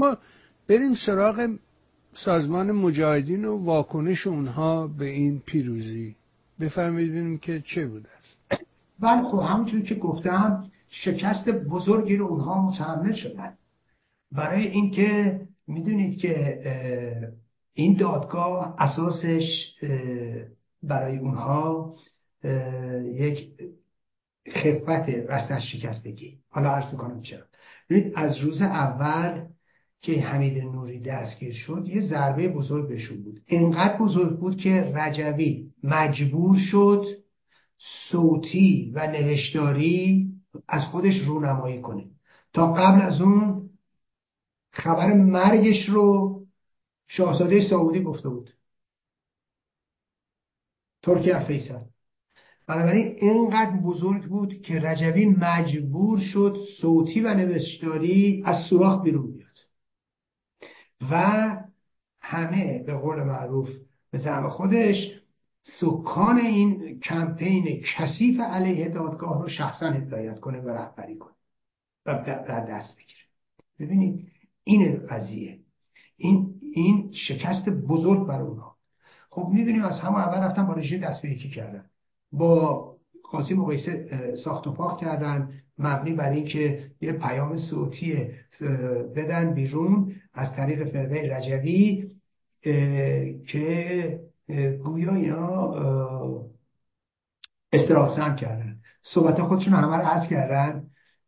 ما 0.00 0.16
بریم 0.68 0.94
سراغ 1.06 1.56
سازمان 2.14 2.72
مجاهدین 2.72 3.44
و 3.44 3.64
واکنش 3.64 4.26
اونها 4.26 4.86
به 4.86 5.04
این 5.04 5.42
پیروزی. 5.46 6.16
بفرمایید 6.60 7.10
ببینیم 7.10 7.38
که 7.38 7.60
چه 7.60 7.86
بوده. 7.86 8.08
است 8.18 8.62
بله 9.00 9.22
خب 9.22 9.38
همونجور 9.38 9.80
که 9.80 9.94
گفتم 9.94 10.70
شکست 10.90 11.48
بزرگی 11.48 12.16
رو 12.16 12.26
اونها 12.26 12.68
متحمل 12.68 13.14
شدن. 13.14 13.54
برای 14.32 14.66
اینکه 14.68 15.40
می‌دونید 15.66 16.18
که 16.18 16.62
این 17.74 17.96
دادگاه 17.96 18.74
اساسش 18.78 19.74
برای 20.82 21.18
اونها 21.18 21.94
یک 23.04 23.50
خفت 24.48 25.08
رست 25.08 25.58
شکستگی. 25.58 26.38
حالا 26.50 26.70
عرض 26.70 26.92
می‌کنم 26.92 27.22
چرا. 27.22 27.44
ببینید 27.90 28.12
از 28.16 28.38
روز 28.38 28.62
اول 28.62 29.46
که 30.02 30.20
حمید 30.20 30.64
نوری 30.64 31.00
دستگیر 31.00 31.52
شد 31.52 31.84
یه 31.86 32.00
ضربه 32.00 32.48
بزرگ 32.48 32.88
بهشون 32.88 33.22
بود. 33.22 33.40
انقدر 33.48 33.98
بزرگ 33.98 34.38
بود 34.38 34.56
که 34.56 34.92
رجوی 34.94 35.70
مجبور 35.82 36.56
شد 36.56 37.06
صوتی 38.10 38.92
و 38.94 39.06
نوشتاری 39.06 40.28
از 40.68 40.82
خودش 40.82 41.18
رونمایی 41.26 41.80
کنه. 41.80 42.04
تا 42.52 42.72
قبل 42.72 43.02
از 43.02 43.20
اون 43.20 43.70
خبر 44.72 45.12
مرگش 45.12 45.88
رو 45.88 46.36
شاهزاده 47.08 47.68
سعودی 47.68 48.02
گفته 48.02 48.28
بود. 48.28 48.50
ترکی 51.02 51.38
فیصل. 51.46 51.80
بنابراین 52.66 53.16
اینقدر 53.20 53.76
بزرگ 53.76 54.22
بود 54.22 54.62
که 54.62 54.80
رجوی 54.80 55.26
مجبور 55.26 56.18
شد 56.18 56.56
صوتی 56.80 57.20
و 57.20 57.34
نوشتاری 57.34 58.42
از 58.44 58.66
سوراخ 58.68 59.02
بیرون 59.02 59.39
و 61.10 61.56
همه 62.20 62.82
به 62.82 62.94
قول 62.94 63.22
معروف 63.22 63.68
به 64.10 64.18
زعم 64.18 64.48
خودش 64.48 65.20
سکان 65.62 66.38
این 66.38 67.00
کمپین 67.00 67.82
کثیف 67.96 68.40
علیه 68.40 68.88
دادگاه 68.88 69.42
رو 69.42 69.48
شخصا 69.48 69.90
هدایت 69.90 70.40
کنه 70.40 70.60
و 70.60 70.68
رهبری 70.68 71.16
کنه 71.16 71.34
و 72.06 72.22
در 72.24 72.66
دست 72.66 72.96
بگیره. 72.96 73.20
ببینید 73.78 74.28
این 74.64 75.06
قضیه 75.10 75.58
این 76.16 76.54
این 76.74 77.12
شکست 77.12 77.68
بزرگ 77.68 78.26
برای 78.26 78.46
اونها 78.46 78.76
خب 79.30 79.48
می‌بینیم 79.52 79.84
از 79.84 80.00
همه 80.00 80.18
اول 80.18 80.42
رفتن 80.42 80.66
با 80.66 80.72
رژیم 80.72 81.00
دست 81.00 81.22
به 81.22 81.30
یکی 81.30 81.50
کردن. 81.50 81.84
با 82.32 82.96
قاسم 83.30 83.54
مقایسه 83.54 84.08
ساخت 84.44 84.66
و 84.66 84.72
پاک 84.72 85.00
کردن 85.00 85.52
مبنی 85.78 86.12
بر 86.12 86.30
اینکه 86.30 86.90
یه 87.00 87.12
پیام 87.12 87.56
صوتی 87.58 88.28
بدن 89.16 89.54
بیرون 89.54 90.14
از 90.34 90.52
طریق 90.56 90.92
فرقه 90.92 91.36
رجوی 91.36 92.10
که 93.46 94.20
گویا 94.84 95.14
اینا 95.14 95.74
استراحت 97.72 98.36
کردن. 98.36 98.76
صحبت 99.02 99.42
خودشون 99.42 99.72
همه 99.72 99.96
رو 99.96 100.02
عرض 100.02 100.28
کردن. 100.28 100.86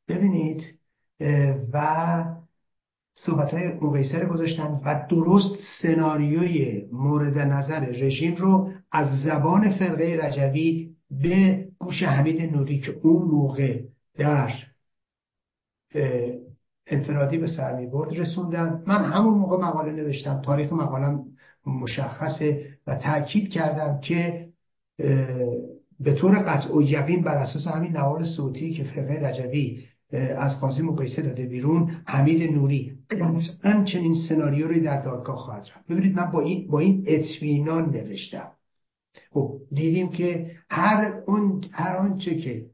ببینید 0.08 0.62
و 1.72 2.24
صحبت 3.14 3.54
های 3.54 3.68
رو 4.20 4.32
گذاشتن 4.32 4.80
و 4.84 5.06
درست 5.10 5.56
سناریوی 5.82 6.84
مورد 6.92 7.38
نظر 7.38 7.80
رژیم 7.80 8.34
رو 8.34 8.72
از 8.92 9.22
زبان 9.22 9.70
فرقه 9.70 10.18
رجوی 10.22 10.96
به 11.10 11.66
گوش 11.78 12.02
حمید 12.02 12.42
نوری 12.56 12.80
که 12.80 12.94
اون 13.02 13.22
موقع 13.22 13.80
در 14.18 14.52
انفرادی 16.86 17.38
به 17.38 17.46
سر 17.46 17.76
می 17.76 17.86
برد 17.86 18.18
رسوندن. 18.18 18.82
من 18.86 19.04
همون 19.04 19.34
موقع 19.34 19.56
مقاله 19.56 19.92
نوشتم. 19.92 20.42
تاریخ 20.44 20.72
مقالم 20.72 21.24
مشخصه 21.66 22.66
و 22.86 22.96
تاکید 22.96 23.50
کردم 23.50 24.00
که 24.00 24.48
به 26.00 26.14
طور 26.14 26.38
قطع 26.38 26.74
و 26.76 26.82
یقین 26.82 27.22
بر 27.22 27.36
اساس 27.36 27.66
همین 27.66 27.96
نوار 27.96 28.24
صوتی 28.24 28.74
که 28.74 28.84
فرقه 28.84 29.28
رجوی 29.28 29.84
از 30.38 30.60
قاضی 30.60 30.82
مقایسه 30.82 31.22
داده 31.22 31.46
بیرون 31.46 31.90
حمید 32.06 32.52
نوری. 32.52 32.92
قطعا 33.10 33.84
چنین 33.84 34.14
سناریو 34.28 34.68
رو 34.68 34.80
در 34.80 35.02
دادگاه 35.02 35.36
خواهد 35.36 35.66
رفت. 35.76 35.86
ببینید 35.88 36.16
من 36.16 36.30
با 36.30 36.40
این 36.40 36.66
با 36.70 36.78
این 36.78 37.04
اطمینان 37.06 37.90
نوشتم. 37.90 38.50
خب 39.30 39.58
دیدیم 39.72 40.08
که 40.08 40.50
هر 40.70 41.20
اون 41.26 41.64
هر 41.72 41.96
آنچه 41.96 42.38
که 42.38 42.66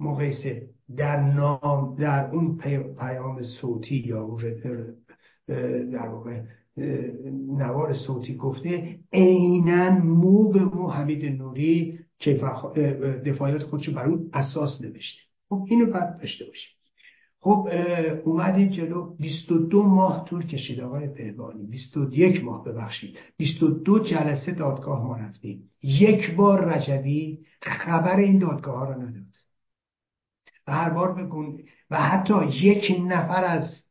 مقایسه 0.00 0.66
در 0.96 1.20
نام 1.20 1.96
در 1.98 2.30
اون 2.30 2.58
پیام 2.98 3.42
صوتی 3.42 3.96
یا 3.96 4.36
در 5.92 6.08
واقع 6.08 6.42
نوار 7.58 7.94
صوتی 7.94 8.34
گفته 8.34 8.98
عینا 9.12 9.90
مو 9.90 10.52
به 10.52 10.64
مو 10.64 10.88
حمید 10.88 11.24
نوری 11.24 11.98
که 12.18 12.34
دفاعیات 13.26 13.62
خودشو 13.62 13.92
بر 13.92 14.06
اون 14.06 14.30
اساس 14.32 14.80
نوشته. 14.80 15.20
خب 15.48 15.66
اینو 15.68 15.86
بعد 15.86 16.18
داشته 16.20 16.44
باشیم. 16.44 16.70
خب 17.40 17.68
اومدیم 18.24 18.68
جلو. 18.68 19.16
22 19.16 19.82
ماه 19.82 20.24
طول 20.24 20.46
کشید 20.46 20.80
آقای 20.80 21.08
بهبانی 21.08 21.66
21 21.66 22.44
ماه 22.44 22.64
ببخشید. 22.64 23.16
22 23.36 23.98
جلسه 23.98 24.52
دادگاه 24.52 25.06
ما 25.06 25.16
رفتیم. 25.16 25.70
یک 25.82 26.34
بار 26.34 26.64
رجبی 26.64 27.38
خبر 27.62 28.16
این 28.16 28.38
دادگاه 28.38 28.76
ها 28.76 28.84
رو 28.84 29.02
نداد. 29.02 29.33
و 30.66 30.72
هر 30.72 30.90
بار 30.90 31.14
بگون 31.14 31.60
و 31.90 31.96
حتی 32.02 32.34
یک 32.46 33.02
نفر 33.08 33.44
از 33.44 33.84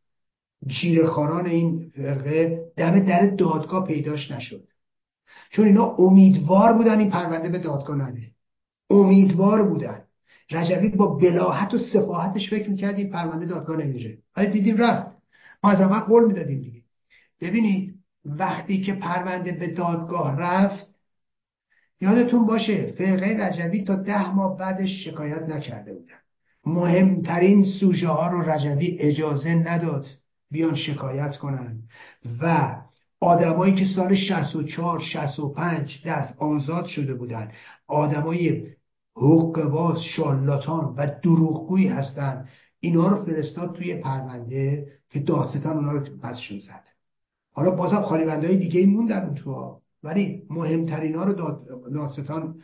جیرخاران 0.68 1.46
این 1.46 1.92
فرقه 1.96 2.66
دم 2.78 3.00
در 3.00 3.26
دادگاه 3.26 3.88
پیداش 3.88 4.32
نشد. 4.32 4.68
چون 5.50 5.66
اینا 5.66 5.86
امیدوار 5.86 6.74
بودن 6.74 7.00
این 7.00 7.10
پرونده 7.10 7.50
به 7.50 7.60
دادگاه 7.60 7.98
نده 7.98 8.32
امیدوار 8.90 9.64
بودن. 9.64 10.04
رجبی 10.52 10.90
با 10.90 11.08
بلاحت 11.08 11.74
و 11.74 11.78
سفاحتش 11.78 12.50
فکر 12.50 12.70
می‌کرد 12.70 12.98
این 12.98 13.10
پرونده 13.10 13.46
دادگاه 13.46 13.78
نمیره. 13.78 14.18
ولی 14.38 14.48
دیدیم 14.48 14.78
رفت. 14.78 15.18
ما 15.64 15.72
از 15.72 15.82
اول 15.82 16.00
قول 16.00 16.28
می‌دادیم 16.28 16.62
دیگه. 16.62 16.82
ببینید 17.42 18.00
وقتی 18.26 18.82
که 18.82 18.94
پرونده 18.94 19.52
به 19.52 19.68
دادگاه 19.68 20.40
رفت 20.40 20.94
یادتون 22.02 22.46
باشه 22.46 22.92
فرقه 22.98 23.38
رجبی 23.40 23.84
تا 23.84 23.96
ده 23.96 24.34
ماه 24.34 24.58
بعدش 24.58 25.06
شکایت 25.06 25.42
نکرده 25.42 25.94
بودن. 25.94 26.23
مهمترین 26.66 27.66
سوژه 27.80 28.08
ها 28.08 28.28
رو 28.28 28.50
رجبی 28.50 28.98
اجازه 29.00 29.50
نداد 29.50 30.06
بیان 30.52 30.76
شکایت 30.76 31.38
کنن 31.38 31.84
و 32.42 32.76
آدمایی 33.20 33.76
که 33.76 33.86
سال 33.96 34.16
64 34.16 35.00
65 35.00 36.04
دست 36.06 36.38
آزاد 36.38 36.86
شده 36.86 37.14
بودن 37.14 37.52
آدمای 37.88 38.68
حقوق 39.16 39.98
شالاتان 40.16 40.94
و 40.98 41.08
دروغگویی 41.24 41.88
هستن 41.88 42.48
اینا 42.80 43.08
رو 43.08 43.26
فرستاد 43.26 43.76
توی 43.76 43.96
پرونده 43.96 44.88
که 45.10 45.20
دادستان 45.20 45.78
اونا 45.78 45.92
رو 45.92 46.00
پسشون 46.00 46.60
زد. 46.60 46.84
حالا 47.52 47.72
بازم 47.72 48.02
خالی 48.02 48.24
های 48.24 48.58
دیگه 48.58 48.86
موندن 48.86 49.26
اون 49.26 49.36
تو 49.36 49.82
ولی 50.04 50.44
مهمترین 50.50 51.16
ها 51.16 51.24
رو 51.24 51.34
دادستان 51.94 52.62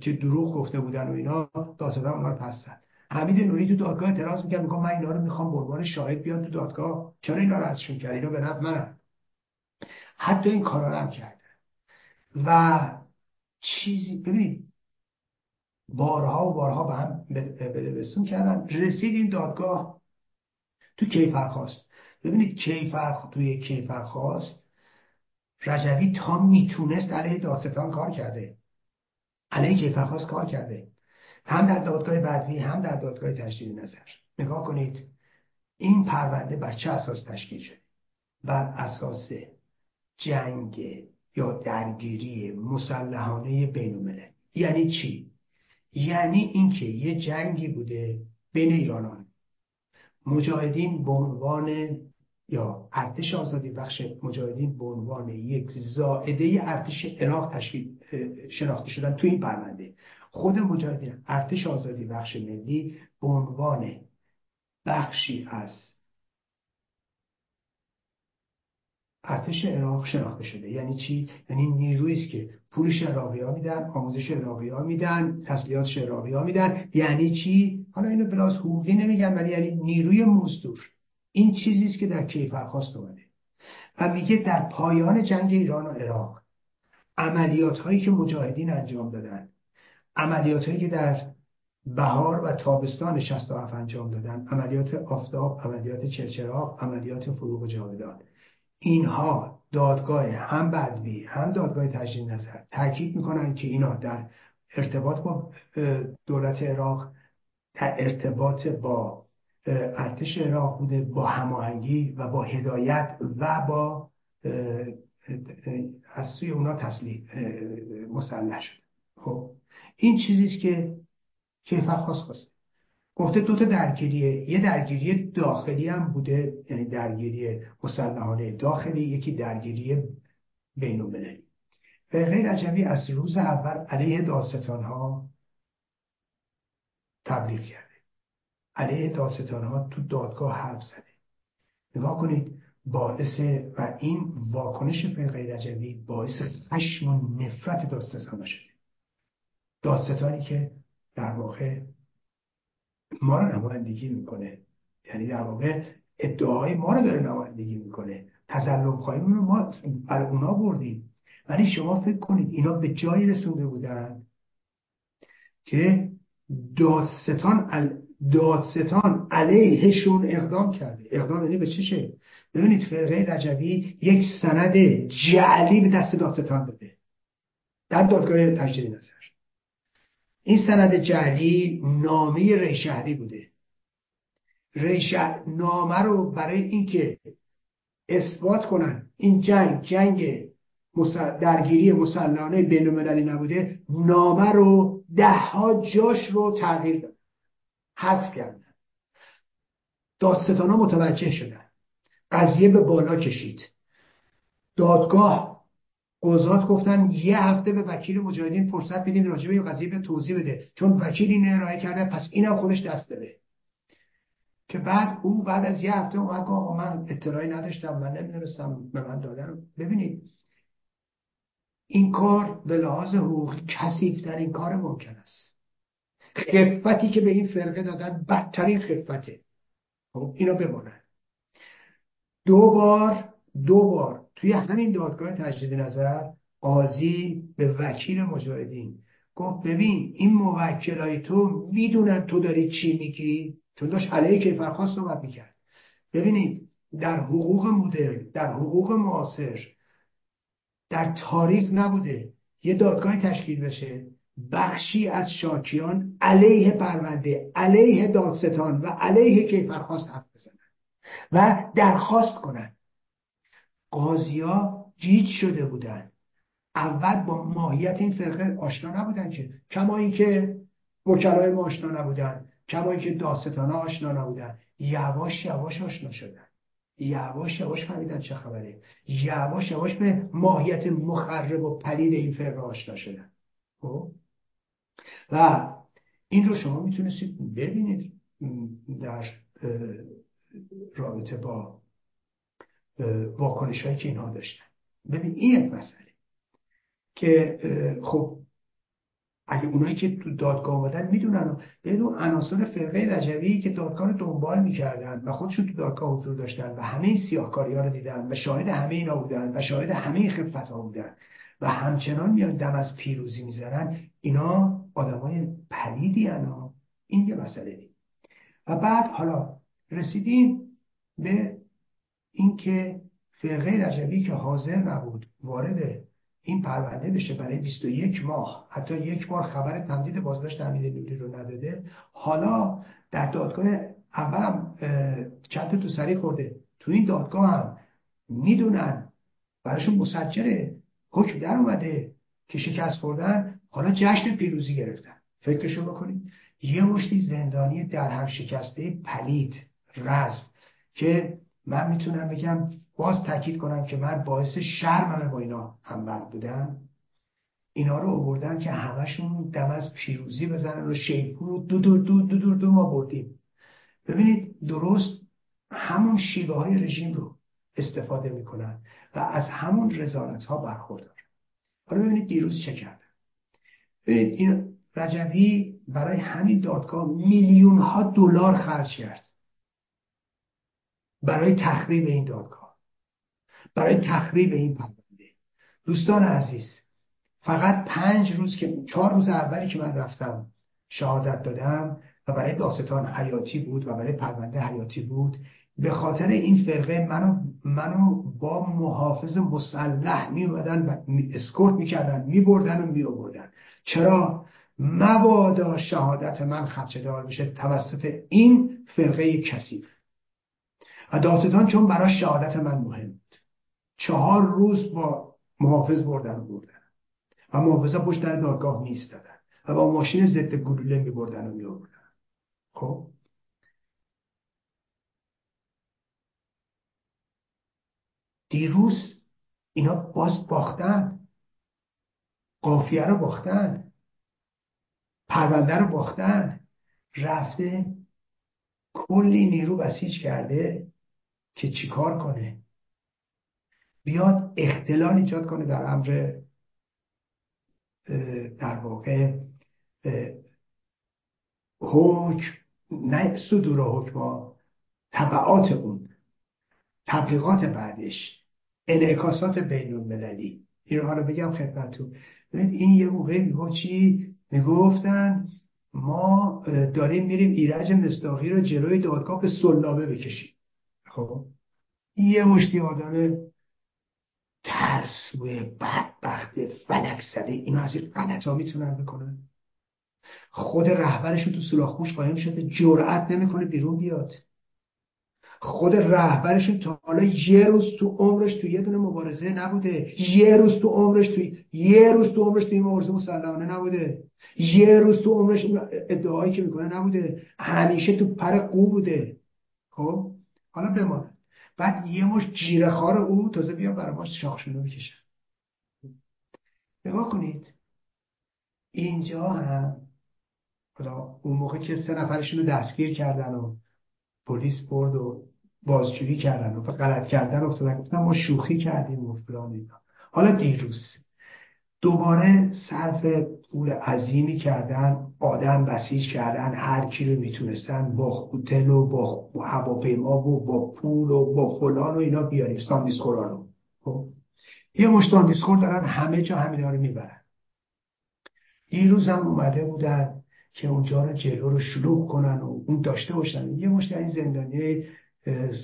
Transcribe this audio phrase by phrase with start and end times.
[0.00, 2.80] که دروغ گفته بودن و اینا دادستان اونا رو پس زد.
[3.12, 6.44] حمید نوری تو دادگاه اعتراض می‌کرد میگم من اینا رو می‌خوام به عنوان شاهد بیان
[6.44, 7.14] تو دادگاه.
[7.22, 8.98] چرا اینا رو ازشون کرد اینا به نفع منم
[10.16, 11.40] حتی این کارا رو هم کرده.
[12.44, 12.80] و
[13.60, 14.72] چیزی ببینید
[15.88, 18.68] بارها و بارها به هم بدبستون کردن.
[18.68, 20.00] رسیدیم دادگاه
[20.96, 21.86] تو کیفرخواست.
[22.24, 24.66] ببینید کیفر توی کیفرخواست
[25.66, 28.56] رجوی تا می‌تونست علیه دادستان کار کرده.
[29.50, 30.89] علیه کیفرخواست کار کرده.
[31.50, 33.98] هم در دادگاه بدوی هم در دادگاه تجدید نظر.
[34.38, 35.06] نگاه کنید
[35.78, 37.76] این پرونده بر چه اساس تشکیل شده؟
[38.44, 39.32] بر اساس
[40.16, 41.04] جنگ
[41.36, 44.20] یا درگیری مسلحانه بین
[44.54, 45.30] یعنی چی؟
[45.94, 48.20] یعنی اینکه یه جنگی بوده
[48.52, 49.26] بین ایرانان.
[50.26, 51.98] مجاهدین به عنوان
[52.48, 57.98] یا ارتش آزادی بخش مجاهدین به عنوان یک زائده ارتش عراق تشکیل
[58.50, 59.94] شناخته شدن تو این پرونده.
[60.30, 64.00] خود مجاهدین ارتش آزادی بخش ملی به عنوان
[64.86, 65.92] بخشی از
[69.24, 70.70] ارتش عراق شناخته شده.
[70.70, 75.86] یعنی چی؟ یعنی نیرویی است که پولش عراقی ها میدن آموزش عراقی ها میدن تسلیحات
[75.96, 76.88] عراقی ها میدن.
[76.94, 80.78] یعنی چی؟ حالا اینو بلاس حقوقی نمیگم ولی یعنی نیروی مزدور.
[81.32, 83.22] این چیزی است که در کیفرخواست اومده.
[83.98, 86.40] و میگه در پایان جنگ ایران و عراق
[87.18, 89.48] عملیات هایی که مجاهدین انجام دادن
[90.20, 91.20] عملیات هایی که در
[91.86, 98.20] بهار و تابستان 67 انجام دادن عملیات آفتاب عملیات چرچراغ عملیات فروغ جاودان.
[98.78, 104.26] اینها دادگاه هم بدوی هم دادگاه تجدید نظر تاکید می‌کنن که اینا در
[104.76, 105.52] ارتباط با
[106.26, 107.12] دولت عراق
[107.74, 109.26] در ارتباط با
[109.66, 114.10] ارتش عراق بوده با هماهنگی و با هدایت و با
[116.14, 117.22] از سوی اونا تسلیح
[118.12, 118.82] مسلح شده.
[119.16, 119.50] خب.
[120.00, 120.96] این چیزیست که
[121.64, 122.50] کیفرخواست خواسته
[123.14, 124.50] گفته دوتا درگیریه.
[124.50, 130.02] یه درگیری داخلی هم بوده یعنی درگیری مسلحانه داخلی یکی درگیری
[130.76, 131.42] بین المللی
[132.10, 135.28] غیر رجبی از روز اول علیه داستان ها
[137.24, 137.94] تبلیغ کرده.
[138.76, 141.10] علیه داستان ها تو دادگاه حرف زده.
[141.96, 143.40] نگاه کنید باعث
[143.78, 146.42] و این واکنش فرقه رجبی باعث
[146.72, 148.69] خشم و نفرت داستان شده.
[149.82, 150.70] دادستانی که
[151.14, 151.80] در واقع
[153.22, 154.58] ما رو نمایندگی می‌کنه.
[155.08, 155.82] یعنی در واقع
[156.18, 158.24] ادعاهای ما رو داره نمایندگی می‌کنه.
[158.48, 159.72] تظلم خواهیم رو ما
[160.06, 161.10] برای اونا بردیم.
[161.48, 164.22] ولی شما فکر کنید اینا به جایی رسونده بودن
[165.64, 166.10] که
[166.76, 167.90] دادستان
[168.32, 171.04] دادستان علیهشون اقدام کرده.
[171.10, 172.12] اقدام یعنی به چشه
[172.54, 174.76] ببینید فرقه رجوی یک سند
[175.08, 176.90] جعلی به دست دادستان داده
[177.90, 179.19] در دادگاه تجدید نظر.
[180.50, 183.46] این سند جعلی نامه ریشهری بوده.
[184.74, 187.18] ریشه نامه رو برای اینکه
[188.08, 190.48] اثبات کنن این جنگ جنگ
[191.40, 197.14] درگیری مسلحانه بینالمللی نبوده نامه رو ده ها جاش رو تغییر دادن
[197.98, 198.64] حذف کردن.
[200.20, 201.64] دادستان ها متوجه شدن.
[202.30, 203.60] قضیه به بالا کشید.
[204.76, 205.49] دادگاه
[206.22, 210.38] قضات گفتن یه هفته به وکیل مجاهدین فرصت بدین راجع به این قضیه به توضیح
[210.38, 210.70] بده.
[210.74, 213.36] چون وکیل این ارائه کرده پس اینم خودش دست داره
[214.68, 218.90] که بعد او بعد از یه هفته اومد گفت آقا من اطلاعی نداشتم من نمی‌دونستم
[218.92, 220.30] به من دادن ببینید
[221.86, 223.66] این کار به لحاظ حقوقی
[224.36, 225.56] این کار ممکن است.
[226.36, 229.40] خفتی که به این فرقه دادن بدترین خفته.
[230.12, 231.00] خب اینو بمانن
[232.46, 233.34] دو بار
[233.66, 236.22] دو بار توی همین دادگاه تجدید نظر
[236.60, 238.98] قاضی به وکیل مجاهدین
[239.34, 245.24] گفت ببین این موکلای تو می‌دونن تو داری چی میگی؟ چون داشت علیه کیفرخواست صحبت
[245.24, 245.54] می‌کرد.
[246.12, 246.68] ببینید
[247.00, 249.58] در حقوق مدرن در حقوق معاصر
[250.90, 252.28] در تاریخ نبوده
[252.62, 254.06] یه دادگاه تشکیل بشه.
[254.52, 260.54] بخشی از شاکیان علیه پرونده علیه دادستان و علیه کیفرخواست حرف بزنن
[261.32, 262.72] و درخواست کنن.
[263.90, 266.10] قاضیا جیج شده بودن.
[266.74, 270.56] اول با ماهیت این فرقه آشنا نبودن که کما اینکه
[271.06, 274.58] وکلای ما آشنا نبودن کما اینکه داستانا آشنا نبودن.
[274.78, 276.44] یواش یواش آشنا شدن.
[276.98, 278.80] یواش یواش فهمیدن چه خبره.
[279.08, 283.30] یواش یواش به ماهیت مخرب و پلید این فرقه آشنا شدن.
[283.80, 284.10] خب؟
[285.32, 285.68] و
[286.28, 288.12] این رو شما می‌تونستید ببینید
[289.00, 289.24] در
[290.96, 291.79] رابطه با
[293.38, 294.64] واکنش هایی که اینها داشتن.
[295.12, 296.10] ببین این یک مسئله
[297.14, 297.58] که
[298.02, 298.38] خب
[299.48, 304.62] اگه اونایی که تو دادگاه آمدن می‌دونن بدون عناصر فرقه رجوی که دادگاه رو دنبال
[304.62, 308.34] می‌کردن و خودشون تو دادگاه حضور داشتن و همه این سیاهکاری ها رو دیدن و
[308.34, 311.16] شاهد همه اینا بودن و شاهد همه خفت ها بودن
[311.60, 316.72] و همچنان میان دم از پیروزی می‌زنن اینا آدمای پلیدی انا
[317.06, 317.90] این یه مسئله دید
[318.66, 319.56] و بعد حالا
[319.90, 320.60] رسیدیم
[321.18, 321.59] به
[322.32, 325.78] اینکه فرقه رجبی که حاضر نبود وارد
[326.42, 331.36] این پرونده بشه برای 21 ماه حتی یک بار خبر تمدید بازداشت حمید نوری رو
[331.36, 333.66] نداده حالا در دادگاه
[334.14, 334.74] اولم
[335.48, 336.56] چند تو سری خورده.
[336.80, 337.76] تو این دادگاه هم
[338.28, 339.08] می‌دونن
[339.64, 340.76] براشون مسجره.
[341.10, 342.12] حکم در اومده
[342.48, 345.14] که شکست خوردن حالا جشن پیروزی گرفتن.
[345.40, 346.22] فکرشو بکنید.
[346.62, 349.54] یه مشتی زندانی در هم شکسته پلید
[349.96, 350.42] رزم
[350.94, 351.38] که
[351.70, 356.76] من می‌تونم بگم باز تاکید کنم که من باعث شرممه با اینا همبند بودم.
[357.72, 362.22] اینا رو آوردن که همشون دم از پیروزی بزنن و شیپور رو دو دور دو
[362.22, 363.40] دو دور دو ما بردیم.
[364.08, 365.20] ببینید درست
[365.70, 367.36] همون شیوه های رژیم رو
[367.76, 368.78] استفاده می‌کنن
[369.14, 371.16] و از همون رزالت ها برخوردار.
[371.86, 373.06] حالا ببینید دیروز چه کردن.
[374.06, 379.29] ببینید این رجوی برای همین دادگاه میلیون ها دلار خرج کرد.
[381.22, 382.76] برای تخریب این دادگاه.
[383.74, 385.30] برای تخریب این پرونده.
[385.84, 386.80] دوستان عزیز
[387.40, 390.46] فقط پنج روز که چهار روز اولی که من رفتم
[390.88, 391.96] شهادت دادم
[392.28, 395.36] و برای داستان حیاتی بود و برای پرونده حیاتی بود.
[395.78, 400.96] به خاطر این فرقه منو منو با محافظ مسلح می اومدن و
[401.34, 403.48] اسکورت می‌کردن میبردن و می آوردن
[403.84, 404.46] چرا؟
[404.78, 409.84] مبادا شهادت من خدشدار بشه توسط این فرقه کثیف.
[411.12, 413.36] و داستان چون برای شهادت من مهم بود.
[413.96, 416.80] چهار روز با محافظ بردن و بردن.
[417.54, 419.36] و محافظه پشت در دادگاه میستدن
[419.68, 421.80] و با ماشین ضد گلوله میبردن و
[422.72, 423.06] خب؟
[428.48, 429.22] دیروز
[429.72, 431.28] اینا باز باختن.
[432.62, 433.92] قافیه رو باختن.
[435.28, 436.60] پرونده رو باختن.
[437.16, 437.86] رفته
[438.94, 440.89] کلی نیرو بسیج کرده.
[441.54, 442.56] که چیکار کنه.
[444.04, 446.32] بیاد اختلال ایجاد کنه در امر
[448.58, 449.38] در واقع
[451.80, 452.52] حکم
[452.90, 454.52] نه صدور حکم
[455.12, 456.08] طبعات اون
[457.06, 458.44] تبلیغات بعدش
[458.88, 462.16] انعکاسات بین المللی این رو بگم خدمتتون.
[462.52, 465.48] ببینید این یه موقع می‌گفت چی؟ می‌گفتن
[465.94, 470.50] ما داریم میریم ایرج مستاقی رو جلوی دادگاه به سلابه بکشیم.
[471.10, 471.44] خب.
[472.16, 473.36] یه مشتی آدم
[474.64, 476.54] ترسوه بدبخت
[476.86, 477.52] فلک زده.
[477.52, 479.38] اینا از این غلط ها می‌تونن بکنن.
[480.50, 482.62] خود رهبرش تو سلاخوش قایم شده.
[482.62, 484.32] جرأت نمی‌کنه بیرون بیاد.
[485.60, 490.14] خود رهبرشون تا حالا یه روز تو عمرش تو یه دونه مبارزه نبوده.
[490.36, 491.40] یه روز تو عمرش تو
[491.72, 494.24] یه روز تو عمرش تو این مبارزه مسلحانه نبوده.
[494.56, 497.42] یه روز تو عمرش ادعایی که می‌کنه نبوده.
[497.58, 499.36] همیشه تو پر قو بوده.
[499.90, 500.29] خب؟
[500.70, 501.38] حالا بماند
[501.76, 505.14] بعد یه مشت جیره خوار او تازه بیا برای ما شاخشونو بکشن
[507.04, 507.74] نگاه کنید.
[508.92, 509.96] اینجا هم
[510.92, 513.76] حالا اون موقع که سه نفرشون رو دستگیر کردن و
[514.46, 515.44] پلیس برد و
[515.82, 520.00] بازجویی کردن و غلط کردن افتادن گفتن ما شوخی کردیم و فلان اینا.
[520.32, 521.02] حالا دیروز
[522.02, 523.26] دوباره صرف
[523.72, 530.48] پول عظیمی کردن آدم بسیج کردن هر کی رو می‌تونستن با هتل و با هواپیما
[530.48, 533.66] و با پول و با فلان و اینا بیاریم ساندیس رو.
[534.02, 534.24] خب؟
[534.94, 535.30] یه مشت
[535.64, 537.40] خور دارن همه جا همینا رو می‌برن.
[538.88, 540.40] دیروز هم اومده بودن
[540.72, 543.68] که اونجا رو جلو رو شلوغ کنن و اون داشته باشن.
[543.68, 545.04] یه مشت این زندانی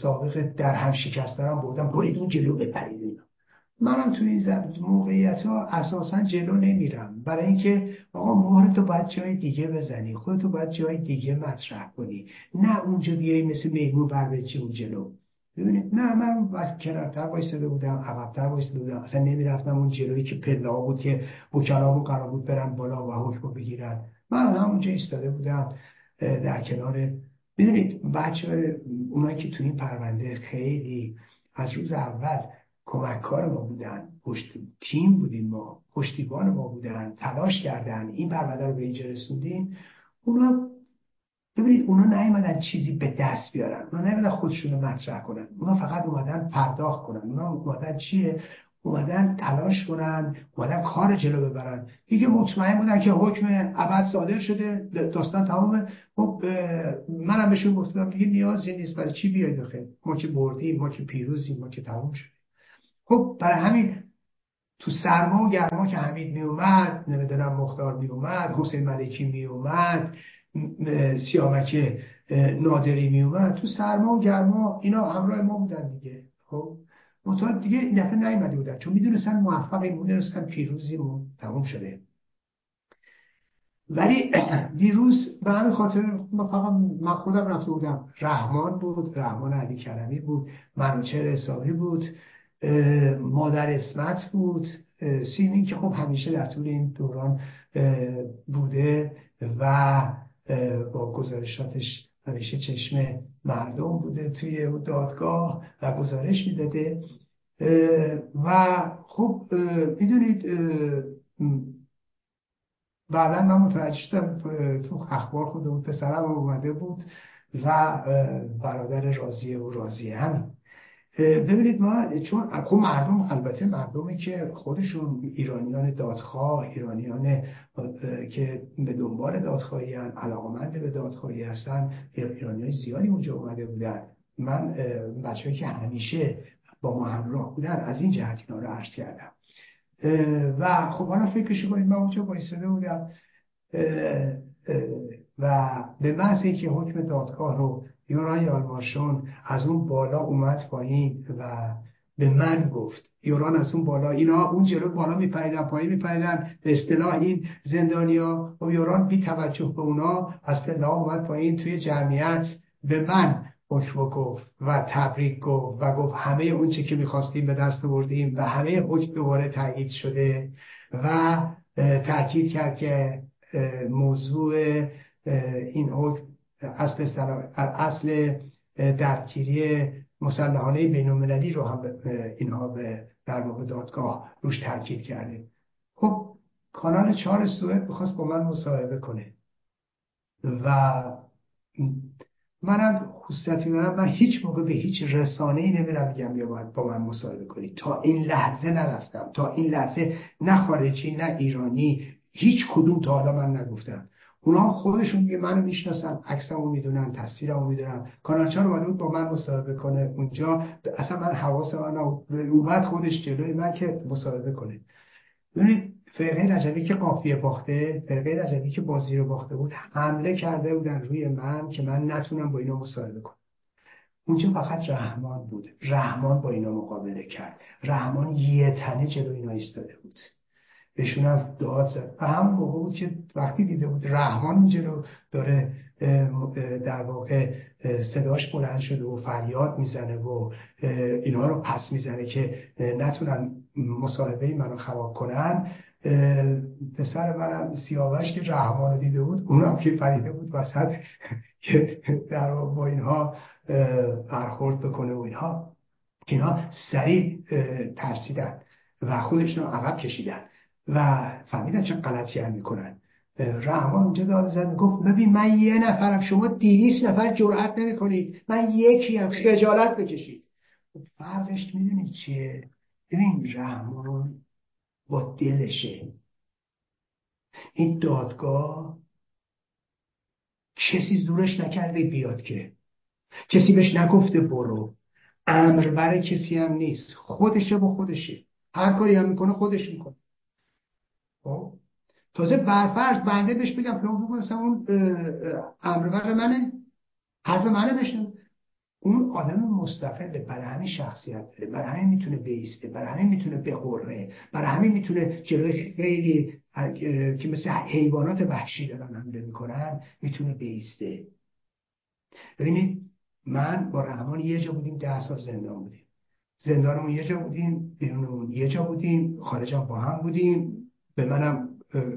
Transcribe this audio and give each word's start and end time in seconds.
سابق 0.02 0.52
در 0.56 0.74
هم 0.74 0.92
شکست 0.92 1.38
دارن 1.38 1.60
بردن 1.60 1.90
برید 1.90 2.18
اون 2.18 2.28
جلو 2.28 2.56
بپرید 2.56 3.02
اینا. 3.02 3.22
منم 3.80 4.12
تو 4.12 4.24
این 4.24 4.42
موقعیت 4.80 5.42
ها 5.42 5.66
اساسا 5.66 6.22
جلو 6.22 6.54
نمیرم. 6.54 7.22
برای 7.22 7.46
اینکه 7.46 7.96
آقا 8.12 8.34
مهرتو 8.34 8.82
باید 8.82 9.08
جای 9.08 9.36
دیگه 9.36 9.68
بزنی 9.68 10.14
خودتو 10.14 10.48
باید 10.48 10.70
جای 10.70 10.98
دیگه 10.98 11.36
مطرح 11.36 11.92
کنی. 11.96 12.26
نه 12.54 12.84
اونجا 12.84 13.16
بیای 13.16 13.42
مثل 13.42 13.70
میمون 13.72 14.08
بر 14.08 14.34
اون 14.60 14.72
جلو. 14.72 15.10
ببینید 15.56 15.94
نه 15.94 16.14
من 16.14 16.48
کنارتر 16.80 17.26
وایستاده 17.26 17.68
بودم 17.68 17.94
عقبتر 17.94 18.46
وایستاده 18.46 18.84
بودم. 18.84 18.96
اصلا 18.96 19.22
نمی‌رفتم 19.22 19.78
اون 19.78 19.90
جلویی 19.90 20.24
که 20.24 20.34
پله 20.34 20.68
بود 20.68 21.00
که 21.00 21.24
وکلامون 21.54 22.04
قرار 22.04 22.30
بود 22.30 22.44
برن 22.44 22.76
بالا 22.76 23.06
و 23.06 23.12
حکم 23.12 23.54
بگیرن. 23.54 24.00
من 24.30 24.56
همونجا 24.56 24.90
ایستاده 24.90 25.30
بودم 25.30 25.74
در 26.18 26.62
کنار. 26.62 27.08
می‌دونید 27.58 28.12
بچه 28.12 28.76
اونایی 29.10 29.36
که 29.36 29.50
تو 29.50 29.64
این 29.64 29.76
پرونده 29.76 30.34
خیلی 30.34 31.16
از 31.54 31.72
روز 31.72 31.92
اول 31.92 32.38
کمککار 32.86 33.48
ما 33.48 33.60
بودن 33.60 34.08
پشت 34.24 34.52
تیم 34.80 35.18
بودیم 35.18 35.48
ما 35.48 35.80
پشتیبان 35.94 36.50
ما 36.50 36.68
بودن 36.68 37.14
تلاش 37.16 37.62
کردن 37.62 38.08
این 38.08 38.28
پرونده 38.28 38.66
رو 38.66 38.74
به 38.74 38.82
اینجا 38.82 39.04
رسوندیم. 39.04 39.76
اونا 40.24 40.68
ببینید 41.56 41.84
اونا 41.86 42.04
نیومدن 42.04 42.58
چیزی 42.58 42.96
به 42.96 43.14
دست 43.18 43.52
بیارن. 43.52 43.86
اونا 43.92 44.08
نیومدن 44.08 44.28
خودشون 44.28 44.72
رو 44.72 44.86
مطرح 44.86 45.22
کنن. 45.22 45.46
اونا 45.58 45.74
فقط 45.74 46.06
اومدن 46.06 46.48
پرداخت 46.48 47.02
کنن. 47.06 47.20
اونا 47.20 47.48
اومدن 47.48 47.98
چیه؟ 47.98 48.40
اومدن 48.82 49.36
تلاش 49.36 49.86
کنن 49.86 50.36
اومدن 50.56 50.82
کار 50.82 51.16
جلو 51.16 51.50
ببرن. 51.50 51.86
دیگه 52.06 52.28
مطمئن 52.28 52.78
بودن 52.78 53.00
که 53.00 53.10
حکم 53.10 53.72
ابد 53.76 54.12
صادر 54.12 54.38
شده 54.38 54.90
داستان 54.92 55.44
تمام 55.44 55.88
خب 56.16 56.42
منم 57.08 57.50
بهشون 57.50 57.74
گفتم 57.74 58.10
دیگه 58.10 58.26
نیازی 58.26 58.76
نیست 58.76 58.96
برای 58.96 59.12
چی 59.12 59.32
بیاید 59.32 59.56
داخل 59.56 59.84
ما 60.06 60.16
که 60.16 60.28
بردیم 60.28 60.76
ما 60.76 60.88
که 60.88 61.04
پیروزیم 61.04 61.60
ما 61.60 61.68
که 61.68 61.82
تمام 61.82 62.12
شد. 62.12 62.35
خب 63.06 63.36
برای 63.40 63.60
همین 63.60 64.02
تو 64.78 64.90
سرما 64.90 65.44
و 65.44 65.50
گرما 65.50 65.86
که 65.86 65.96
حمید 65.96 66.34
می 66.34 66.42
اومد 66.42 67.04
نمی‌دونم 67.08 67.56
مختار 67.56 67.98
می 67.98 68.06
اومد 68.06 68.54
حسین 68.58 68.84
ملکی 68.84 69.24
می 69.24 69.44
اومد 69.44 70.14
سیامک 71.32 71.98
نادری 72.60 73.08
می 73.08 73.22
اومد 73.22 73.54
تو 73.54 73.66
سرما 73.66 74.12
و 74.12 74.20
گرما 74.20 74.80
اینا 74.82 75.10
همراه 75.10 75.42
ما 75.42 75.58
بودن 75.58 75.88
دیگه. 75.88 76.22
خب 76.44 76.76
منتها 77.26 77.52
دیگه 77.52 77.78
این 77.78 78.04
دفعه 78.04 78.16
نیومده 78.16 78.56
بودن 78.56 78.78
چون 78.78 78.92
می‌دونستن 78.92 79.40
موفقیم 79.40 79.98
می‌دونستن 79.98 80.44
پیروزیم 80.44 81.00
و 81.00 81.24
تموم 81.38 81.64
شده. 81.64 82.00
ولی 83.90 84.32
دیروز 84.78 85.40
به 85.42 85.52
همین 85.52 85.72
خاطر 85.72 86.18
فقط 86.36 86.72
من 87.00 87.14
خودم 87.14 87.46
رفته 87.46 87.70
بودم 87.70 88.04
رحمان 88.20 88.78
بود 88.78 89.18
رحمان 89.18 89.52
علی 89.52 89.76
کرمی 89.76 90.20
بود 90.20 90.50
منوچهر 90.76 91.28
حسابی 91.28 91.72
بود. 91.72 92.04
مادر 93.20 93.70
اسمت 93.70 94.30
بود. 94.32 94.66
سیمین 95.36 95.64
که 95.64 95.74
خب 95.74 95.92
همیشه 95.96 96.32
در 96.32 96.46
طول 96.46 96.68
این 96.68 96.92
دوران 96.92 97.40
بوده 98.46 99.12
و 99.60 100.02
با 100.92 101.12
گزارشاتش 101.12 102.08
همیشه 102.26 102.58
چشم 102.58 103.18
مردم 103.44 103.98
بوده 103.98 104.30
توی 104.30 104.80
دادگاه 104.84 105.64
و 105.82 105.92
گزارش 105.92 106.46
می‌داده. 106.46 107.02
و 108.44 108.76
خب 109.06 109.46
می‌دونید 110.00 110.46
بعدا 113.10 113.42
من 113.42 113.58
متوجه 113.58 113.98
شدم 113.98 114.40
تو 114.82 115.06
اخبار 115.10 115.46
خودمون 115.46 115.82
پسرم 115.82 116.24
اومده 116.24 116.72
بود 116.72 117.04
و 117.64 117.98
برادر 118.62 119.12
راضیه 119.12 119.58
و 119.58 119.70
راضیه 119.70 120.18
همین 120.18 120.55
ببینید 121.18 121.80
ما 121.80 122.18
چون 122.30 122.48
خب 122.48 122.76
مردم 122.76 123.20
البته 123.30 123.66
مردمی 123.66 124.16
که 124.16 124.50
خودشون 124.54 125.20
ایرانیان 125.34 125.94
دادخواه 125.94 126.60
ایرانیان 126.60 127.42
که 128.30 128.62
به 128.78 128.92
دنبال 128.92 129.40
دادخواهی 129.40 129.94
هستن 129.94 130.18
علاقمند 130.18 130.72
به 130.72 130.90
دادخواهی 130.90 131.42
هستن 131.42 131.90
ایرانی 132.12 132.62
های 132.62 132.72
زیادی 132.72 133.08
اونجا 133.08 133.34
اومده 133.34 133.66
بودن. 133.66 134.02
من 134.38 134.74
بچه‌ای 135.24 135.54
که 135.54 135.66
همیشه 135.66 136.38
با 136.80 136.98
ما 136.98 137.04
همراه 137.04 137.54
بودن 137.54 137.76
از 137.76 138.00
این 138.00 138.10
جهت 138.10 138.38
اینا 138.48 138.60
رو 138.60 138.68
عرض 138.68 138.90
کردم. 138.96 139.32
و 140.58 140.90
خب 140.90 141.06
حالا 141.06 141.26
فکرشو 141.26 141.70
کنید 141.70 141.86
من 141.86 141.96
اونجا 141.96 142.22
بایستده 142.22 142.68
بودم. 142.68 143.10
و 145.38 145.84
به 146.00 146.12
محض 146.12 146.44
اینکه 146.44 146.68
حکم 146.68 147.02
دادگاه 147.02 147.56
رو 147.56 147.86
یوران 148.08 148.44
یالمارشون 148.44 149.22
از 149.44 149.66
اون 149.66 149.86
بالا 149.86 150.18
اومد 150.18 150.68
پایین 150.70 151.24
و 151.38 151.74
به 152.18 152.30
من 152.30 152.68
گفت. 152.68 153.10
یوران 153.22 153.56
از 153.56 153.74
اون 153.74 153.84
بالا 153.84 154.10
اینا 154.10 154.50
اون 154.50 154.64
جلو 154.64 154.88
بالا 154.88 155.18
میپریدن 155.18 155.62
پایین 155.62 155.90
میپریدن. 155.90 156.50
به 156.62 156.72
اصطلاح 156.72 157.14
این 157.14 157.48
زندانیا 157.64 158.52
و 158.60 158.70
یوران 158.70 159.08
بی 159.08 159.20
توجه 159.22 159.72
به 159.76 159.82
اونا 159.82 160.34
از 160.44 160.66
پله 160.66 160.88
اومد 160.88 161.26
پایین 161.26 161.56
توی 161.56 161.80
جمعیت. 161.80 162.46
به 162.84 163.06
من 163.08 163.44
حکم 163.70 164.08
گفت 164.08 164.46
و 164.60 164.86
تبریک 164.88 165.38
گفت 165.38 165.82
و 165.82 165.96
گفت 165.96 166.14
همه 166.16 166.44
اون 166.44 166.70
چی 166.70 166.84
که 166.84 166.96
می‌خواستیم 166.96 167.46
به 167.46 167.54
دست 167.54 167.86
بردیم 167.86 168.36
و 168.36 168.42
همه 168.42 168.80
حکم 168.80 169.12
دوباره 169.12 169.48
تایید 169.48 169.88
شده 169.88 170.50
و 170.92 171.38
تاکید 172.06 172.52
کرد 172.52 172.76
که 172.76 173.22
موضوع 173.90 174.54
این 175.74 175.88
حکم 175.88 176.22
اصل, 176.60 177.20
اصل 177.56 178.34
درگیری 178.76 179.88
مسلحانه 180.20 180.88
بین 180.88 181.08
رو 181.54 181.64
هم 181.64 181.82
اینها 182.38 182.68
به 182.68 183.06
در 183.26 183.44
موقع 183.44 183.64
دادگاه 183.64 184.32
روش 184.42 184.60
تاکید 184.60 185.02
کردیم. 185.02 185.50
خب 185.94 186.36
کانال 186.72 187.14
چهار 187.14 187.46
سوئد 187.46 187.88
می‌خواست 187.88 188.16
با 188.16 188.24
من 188.24 188.42
مصاحبه 188.42 188.98
کنه. 188.98 189.32
و 190.44 191.02
منم 192.62 193.12
خصوصیتی 193.12 193.70
دارم 193.70 193.96
من 193.96 194.08
هیچ 194.08 194.44
موقع 194.44 194.62
به 194.62 194.72
هیچ 194.72 195.02
رسانه 195.02 195.60
ای 195.60 195.70
نمیرم 195.70 196.08
میگم 196.08 196.34
بیا 196.34 196.46
باید 196.46 196.72
با 196.72 196.86
من 196.86 197.02
مصاحبه 197.02 197.44
کنید 197.44 197.76
تا 197.76 198.00
این 198.00 198.24
لحظه 198.24 198.70
نرفتم. 198.70 199.30
تا 199.34 199.52
این 199.52 199.70
لحظه 199.70 200.18
نه 200.40 200.66
خارجی 200.66 201.16
نه 201.16 201.36
ایرانی 201.38 202.06
هیچ 202.32 202.66
کدوم 202.74 203.00
تا 203.00 203.18
حالا 203.18 203.32
من 203.32 203.56
نگفتم. 203.56 204.08
اونا 204.46 204.72
خودشون 204.72 205.22
میگه 205.22 205.38
منو 205.38 205.62
می‌شناسن 205.62 206.20
عکسمو 206.26 206.70
می‌دونن 206.70 207.12
تصویرمو 207.12 207.68
می‌دونن. 207.68 208.06
کانالچار 208.22 208.66
اومده 208.66 208.86
بود 208.86 208.96
با 208.96 209.08
من 209.08 209.28
مصاحبه 209.28 209.74
کنه. 209.74 210.14
اونجا 210.16 210.64
اصلا 210.98 211.20
من 211.20 211.32
حواس 211.32 211.74
من 211.74 211.96
اومد 212.30 212.84
خودش 212.84 213.22
جلوی 213.24 213.52
من 213.52 213.72
که 213.72 214.00
مصاحبه 214.08 214.52
کنه. 214.52 214.80
ببینید 215.56 215.94
فرقه 216.12 216.42
رجبی 216.42 216.84
که 216.84 216.94
قافیه 216.94 217.36
باخته 217.36 218.02
فرقه 218.08 218.42
رجبی 218.44 218.70
که 218.70 218.80
بازی 218.80 219.16
رو 219.16 219.28
باخته 219.28 219.56
بود 219.56 219.72
حمله 219.72 220.36
کرده 220.36 220.74
بودن 220.74 221.00
روی 221.00 221.28
من 221.28 221.70
که 221.70 221.82
من 221.82 222.12
نتونم 222.12 222.52
با 222.52 222.58
اینا 222.58 222.76
مصاحبه 222.76 223.20
کنم. 223.20 223.36
اونجا 224.26 224.50
فقط 224.50 224.88
رحمان 224.88 225.46
بود 225.46 225.68
رحمان 225.82 226.40
با 226.40 226.50
اینا 226.50 226.72
مقابله 226.72 227.26
کرد. 227.26 227.60
رحمان 227.82 228.32
یه 228.32 228.70
تنه 228.70 229.06
جلو 229.06 229.32
اینا 229.32 229.52
ایستاده 229.52 229.96
بود. 230.02 230.18
بهشون 230.96 231.24
هم 231.24 231.48
داد 231.58 231.86
زد. 231.86 232.14
و 232.20 232.26
همون 232.26 232.54
موقع 232.54 232.78
بود 232.78 232.94
که 232.94 233.10
وقتی 233.36 233.64
دیده 233.64 233.86
بود 233.86 234.06
رحمان 234.06 234.56
اینجا 234.56 234.80
رو 234.80 235.04
داره 235.32 235.72
در 236.84 237.02
واقع 237.02 237.52
صداش 238.14 238.52
بلند 238.52 238.80
شده 238.80 239.04
و 239.04 239.16
فریاد 239.16 239.78
می‌زنه 239.78 240.16
و 240.16 240.50
اینا 241.24 241.46
رو 241.46 241.60
پس 241.60 241.92
می‌زنه 241.92 242.24
که 242.24 242.58
نتونن 242.80 243.50
مصاحبه 243.76 244.54
منو 244.54 244.76
خراب 244.76 245.14
کنن. 245.14 245.70
پسر 246.98 247.36
منم 247.36 247.74
سیاوش 247.88 248.32
که 248.32 248.40
رحمان 248.40 248.92
رو 248.92 248.98
دیده 248.98 249.22
بود 249.22 249.44
اونم 249.46 249.76
که 249.76 249.90
پریده 249.90 250.32
بود 250.32 250.50
وسط 250.52 250.92
که 251.60 251.98
در 252.30 252.54
با 252.54 252.86
اینها 252.86 253.36
برخورد 254.30 254.80
بکنه 254.80 255.14
و 255.14 255.20
اینها. 255.20 255.72
که 256.26 256.36
اینها 256.36 256.58
سریع 256.90 257.38
ترسیدن 257.96 258.60
و 259.02 259.20
خودشون 259.20 259.64
عقب 259.64 259.96
کشیدن. 259.96 260.40
و 260.88 261.28
فهمیدن 261.46 261.82
چه 261.82 261.94
غلطی 261.94 262.40
هم 262.40 262.52
می‌کنن. 262.52 263.00
رحمان 263.38 264.04
اونجا 264.04 264.24
داد 264.24 264.48
زد 264.48 264.76
گفت 264.76 265.04
ببین 265.04 265.32
من 265.32 265.58
یه 265.58 265.78
نفرم 265.78 266.20
شما 266.20 266.46
دیویس 266.46 267.04
نفر 267.04 267.34
جرأت 267.34 267.78
نمی‌کنید. 267.78 268.42
من 268.48 268.70
یکی 268.70 269.16
هم 269.16 269.30
خجالت 269.30 269.96
بکشید. 269.96 270.44
فرقش 271.18 271.74
می‌دونید 271.74 272.12
چیه؟ 272.12 272.70
ببین 273.10 273.52
رحمان 273.54 274.34
با 275.08 275.36
دلشه. 275.40 276.08
این 277.74 277.98
دادگاه 277.98 278.98
کسی 280.76 281.16
زورش 281.16 281.60
نکرده 281.60 282.10
بیاد 282.10 282.42
که. 282.42 282.72
کسی 283.48 283.72
بهش 283.72 283.96
نگفته 283.96 284.40
برو. 284.40 284.94
امر 285.46 285.88
برای 285.88 286.22
کسی 286.22 286.58
هم 286.58 286.72
نیست. 286.72 287.12
خودشه 287.14 287.78
با 287.78 287.94
خودشه. 287.94 288.44
هر 288.74 288.92
کاری 288.92 289.14
هم 289.14 289.28
می‌کنه 289.28 289.52
خودش 289.52 289.88
می‌کنه. 289.88 290.14
تازه 292.36 292.56
برفرض 292.56 293.24
بنده 293.24 293.54
بهش 293.54 293.72
بگم 293.72 294.00
که 294.00 294.06
مثلا 294.34 294.58
اون 294.58 294.86
امر 295.82 296.34
منه. 296.34 296.72
حرف 297.44 297.66
منه 297.66 298.02
بشن 298.02 298.26
اون 299.00 299.30
آدم 299.30 299.60
مستقله 299.60 300.38
برای 300.38 300.64
همین 300.64 300.88
شخصیت 300.88 301.50
داره. 301.50 301.66
برای 301.66 302.00
همین 302.00 302.08
می‌تونه 302.08 302.36
بیسته 302.36 302.88
برای 302.88 303.08
همین 303.08 303.28
می‌تونه 303.28 303.56
بقره 303.56 304.32
برای 304.52 304.66
همین 304.66 304.92
می‌تونه 304.92 305.42
جلوی 305.42 305.92
خیلی 305.92 306.52
که 307.38 307.48
مثل 307.52 307.70
حیوانات 307.70 308.40
وحشی 308.40 308.86
دارن 308.86 309.14
حمله 309.14 309.40
می‌کنن 309.40 310.00
می‌تونه 310.22 310.54
بیسته. 310.54 311.26
ببینید 312.58 313.10
من 313.46 313.90
با 313.92 314.00
رحمان 314.00 314.40
یه 314.40 314.60
جا 314.60 314.72
بودیم 314.72 314.98
ده 314.98 315.28
سال 315.28 315.38
زندان 315.38 315.82
بودیم. 315.82 316.06
زندانمون 316.58 317.10
یه 317.10 317.24
جا 317.24 317.38
بودیم 317.38 317.96
بیرونمون 317.98 318.52
یه 318.52 318.68
جا 318.68 318.82
بودیم 318.82 319.40
خارجم 319.42 319.84
با 319.84 319.98
هم 320.00 320.22
بودیم. 320.22 320.92
به 321.14 321.24
منم 321.24 321.65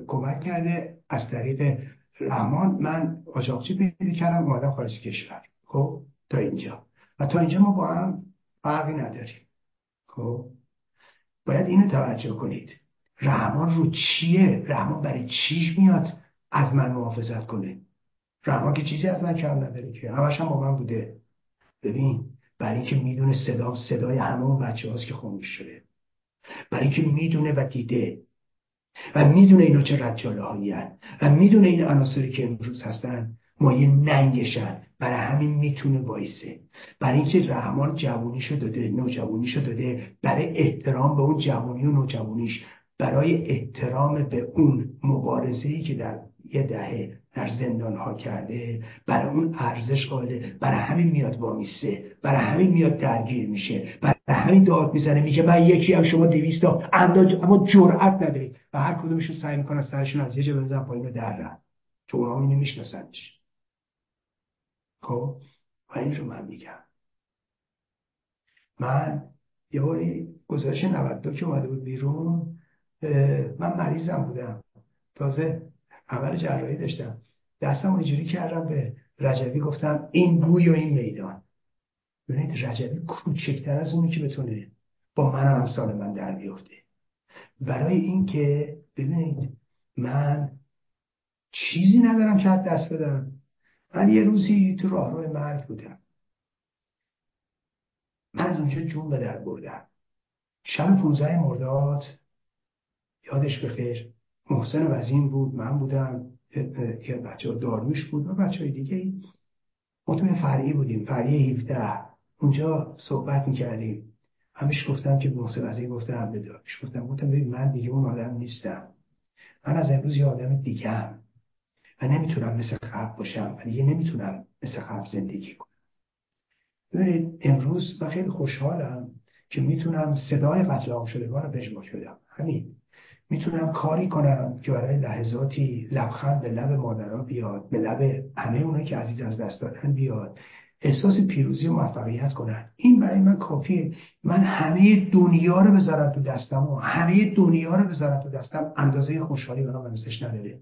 کمک 0.07 0.41
کرده. 0.41 0.97
از 1.09 1.29
طریق 1.31 1.79
رحمان 2.21 2.71
من 2.71 3.23
آجاقچی 3.33 3.75
پیدا 3.77 4.13
کردم 4.13 4.43
اومدم 4.43 4.71
خارج 4.71 5.01
کشور. 5.01 5.41
خب 5.65 6.01
تا 6.29 6.37
اینجا. 6.37 6.85
و 7.19 7.25
تا 7.25 7.39
اینجا 7.39 7.59
ما 7.59 7.71
با 7.71 7.87
هم 7.87 8.23
فرقی 8.63 8.93
نداریم. 8.93 9.47
خب 10.07 10.45
باید 11.45 11.67
اینو 11.67 11.89
توجه 11.89 12.33
کنید. 12.33 12.71
رحمان 13.21 13.75
رو 13.75 13.91
چیه؟ 13.91 14.63
رحمان 14.67 15.01
برای 15.01 15.29
چیش 15.29 15.77
میاد 15.77 16.13
از 16.51 16.73
من 16.73 16.91
محافظت 16.91 17.47
کنه؟ 17.47 17.77
رحمان 18.45 18.73
که 18.73 18.83
چیزی 18.83 19.07
از 19.07 19.23
من 19.23 19.33
کم 19.33 19.63
نداره 19.63 19.91
که. 19.91 20.11
همش 20.11 20.41
هم 20.41 20.49
با 20.49 20.59
من 20.61 20.77
بوده. 20.77 21.15
ببین 21.83 22.25
برای 22.59 22.77
اینکه 22.77 22.95
می‌دونه 22.95 23.33
صدا 23.47 23.75
صدای 23.75 24.17
همه 24.17 24.43
اون 24.43 24.59
بچه 24.59 24.91
هاست 24.91 25.05
که 25.05 25.13
خاموش 25.13 25.45
شده. 25.45 25.83
برای 26.71 26.83
اینکه 26.83 27.01
می‌دونه 27.01 27.53
و 27.53 27.67
دیده. 27.67 28.17
و 29.15 29.27
می‌دونه 29.29 29.63
اینا 29.63 29.81
چه 29.81 30.05
رجاله 30.05 30.41
هایی 30.41 30.73
و 31.21 31.29
می‌دونه 31.29 31.67
این 31.67 31.83
عناصری 31.83 32.31
که 32.31 32.47
امروز 32.47 32.83
هستن 32.83 33.29
مایه 33.61 33.87
ننگشن. 33.87 34.77
برای 34.99 35.19
همین 35.19 35.59
می‌تونه 35.59 35.99
وایسه. 35.99 36.59
برای 36.99 37.19
اینکه 37.19 37.51
رحمان 37.51 37.95
جوونیشو 37.95 38.55
داده 38.55 38.89
نوجوانیشو 38.89 39.61
داده 39.61 40.01
برای 40.23 40.57
احترام 40.57 41.15
به 41.15 41.21
اون 41.21 41.37
جوونی 41.37 41.85
و 41.85 41.91
نوجوانیش 41.91 42.65
برای 42.99 43.45
احترام 43.45 44.23
به 44.23 44.47
اون 44.55 44.85
مبارزه‌ای 45.03 45.81
که 45.81 45.93
در 45.93 46.19
یه 46.53 46.63
دهه 46.63 47.13
در 47.35 47.49
زندان 47.59 47.97
ها 47.97 48.13
کرده 48.13 48.83
برای 49.07 49.35
اون 49.35 49.55
ارزش 49.59 50.07
قائله 50.07 50.53
برای 50.61 50.79
همین 50.79 51.11
میاد 51.11 51.39
وامیسه 51.39 52.03
برای 52.23 52.41
همین 52.41 52.73
میاد 52.73 52.97
درگیر 52.97 53.49
میشه 53.49 53.83
برای 54.01 54.39
همین 54.41 54.63
داد 54.63 54.93
می‌زنه 54.93 55.23
میگه 55.23 55.43
من 55.43 55.63
یکی 55.63 55.93
هم 55.93 56.03
شما 56.03 56.25
دویستا 56.25 56.81
اما 56.93 57.67
جرأت 57.67 58.13
ندارید. 58.13 58.55
و 58.73 58.79
هر 58.79 58.93
کدومشون 58.93 59.35
سعی 59.41 59.57
می‌کنن 59.57 59.81
سرشون 59.81 60.21
از 60.21 60.37
یه 60.37 60.43
جا 60.43 60.61
بزن 60.61 60.83
پایین 60.83 61.11
در 61.11 61.37
رن. 61.37 61.57
تو 62.07 62.17
اونها 62.17 62.41
اینو 62.41 62.55
میشناسنش 62.55 63.39
خب؟ 65.01 65.41
و 65.89 65.99
این 65.99 66.15
رو 66.15 66.25
من 66.25 66.45
میگم. 66.45 66.79
من 68.79 69.23
یه 69.71 69.81
باری 69.81 70.35
گزارش 70.47 70.83
92 70.83 71.33
که 71.33 71.45
اومده 71.45 71.67
بود 71.67 71.83
بیرون 71.83 72.59
من 73.59 73.77
مریضم 73.77 74.23
بودم. 74.23 74.63
تازه 75.15 75.61
عمل 76.09 76.37
جراحی 76.37 76.77
داشتم. 76.77 77.17
دستم 77.61 77.93
اینجوری 77.93 78.25
کردم 78.25 78.67
به 78.67 78.95
رجبی 79.19 79.59
گفتم 79.59 80.09
این 80.11 80.39
گوی 80.39 80.69
و 80.69 80.73
این 80.73 80.93
میدان. 80.93 81.43
ببینید 82.29 82.65
رجبی 82.65 82.99
کوچکتر 82.99 83.75
از 83.75 83.93
اونی 83.93 84.11
که 84.11 84.19
بتونه 84.19 84.71
با 85.15 85.31
من 85.31 85.43
هم 85.43 85.67
سال 85.67 85.97
من 85.97 86.13
در 86.13 86.35
بیفته. 86.35 86.75
برای 87.61 87.95
اینکه 87.95 88.77
ببینید 88.97 89.57
من 89.97 90.51
چیزی 91.51 91.99
ندارم 91.99 92.37
که 92.37 92.49
دست 92.49 92.93
بدم. 92.93 93.31
من 93.95 94.09
یه 94.09 94.23
روزی 94.23 94.75
تو 94.75 94.89
راهرو 94.89 95.33
مرگ 95.33 95.67
بودم. 95.67 95.99
من 98.33 98.47
از 98.47 98.57
اونجا 98.57 98.81
جون 98.81 99.09
به 99.09 99.17
در 99.17 99.37
بردم. 99.37 99.87
شب 100.63 101.01
15 101.01 101.39
مرداد 101.39 102.03
یادش 103.31 103.65
بخیر 103.65 104.13
محسن 104.49 104.87
وزین 104.87 105.29
بود 105.29 105.55
من 105.55 105.79
بودم 105.79 106.25
که 107.05 107.21
بچه 107.25 107.53
داروش 107.53 108.05
بود 108.05 108.27
و 108.27 108.33
بچه 108.33 108.59
های 108.59 108.71
دیگه 108.71 109.13
ما 110.07 110.15
توی 110.15 110.29
فرعی 110.29 110.73
بودیم 110.73 111.05
فرعی 111.05 111.53
17 111.53 111.99
اونجا 112.39 112.95
صحبت 112.99 113.47
می‌کردیم. 113.47 114.08
همیش 114.59 114.89
گفتم 114.89 115.19
که 115.19 115.29
محسن 115.29 115.69
وزین 115.69 115.89
گفته 115.89 116.17
هم 116.17 116.31
داروش 116.31 116.83
گفتم. 116.83 117.07
گفتم 117.07 117.27
ببین 117.27 117.49
من 117.49 117.71
دیگه 117.71 117.89
اون 117.89 118.05
آدم 118.05 118.37
نیستم. 118.37 118.87
من 119.67 119.77
از 119.77 119.91
امروز 119.91 120.17
یه 120.17 120.25
آدم 120.25 120.61
دیگه 120.61 120.89
هم. 120.89 121.19
و 122.01 122.07
نمی‌تونم 122.07 122.55
مثل 122.55 122.77
قبل 122.93 123.17
باشم 123.17 123.55
و 123.59 123.63
دیگه 123.63 123.83
نمی‌تونم 123.83 124.45
مثل 124.63 124.79
قبل 124.79 125.09
زندگی 125.09 125.55
کنم. 125.55 125.69
ببینید 126.93 127.37
امروز 127.41 128.01
من 128.01 128.09
خیلی 128.09 128.29
خوشحالم 128.29 129.07
که 129.49 129.61
می‌تونم 129.61 130.15
صدای 130.29 130.63
قتل 130.63 130.91
عام 130.91 131.05
شدگان 131.05 131.43
رو 131.43 131.49
پژمرد 131.49 131.95
بدم. 131.95 132.17
همین. 132.27 132.75
می‌تونم 133.29 133.71
کاری 133.71 134.09
کنم 134.09 134.59
که 134.59 134.71
برای 134.71 134.97
لحظاتی 134.97 135.87
لبخند 135.91 136.41
به 136.41 136.49
لب 136.49 136.71
مادرها 136.71 137.23
بیاد 137.23 137.69
به 137.69 137.77
لب 137.77 138.23
همه 138.37 138.59
اونایی 138.59 138.85
که 138.85 138.97
عزیز 138.97 139.21
از 139.21 139.39
دست 139.39 139.61
دادن 139.61 139.93
بیاد. 139.93 140.39
احساس 140.81 141.19
پیروزی 141.19 141.67
و 141.67 141.73
موفقیت 141.73 142.33
کنن. 142.33 142.69
این 142.75 142.99
برای 142.99 143.19
من 143.19 143.35
کافیه. 143.35 143.95
من 144.23 144.39
همه 144.39 145.09
دنیا 145.09 145.61
رو 145.61 145.75
بذارم 145.75 146.11
تو 146.11 146.21
دستم 146.21 146.67
و 146.67 146.75
همه 146.75 147.35
دنیا 147.35 147.75
رو 147.75 147.89
بذارم 147.89 148.23
تو 148.23 148.29
دستم 148.29 148.73
اندازه 148.77 149.19
خوشحالی 149.19 149.63
برام 149.63 149.91
مثلش 149.91 150.23
نداره. 150.23 150.59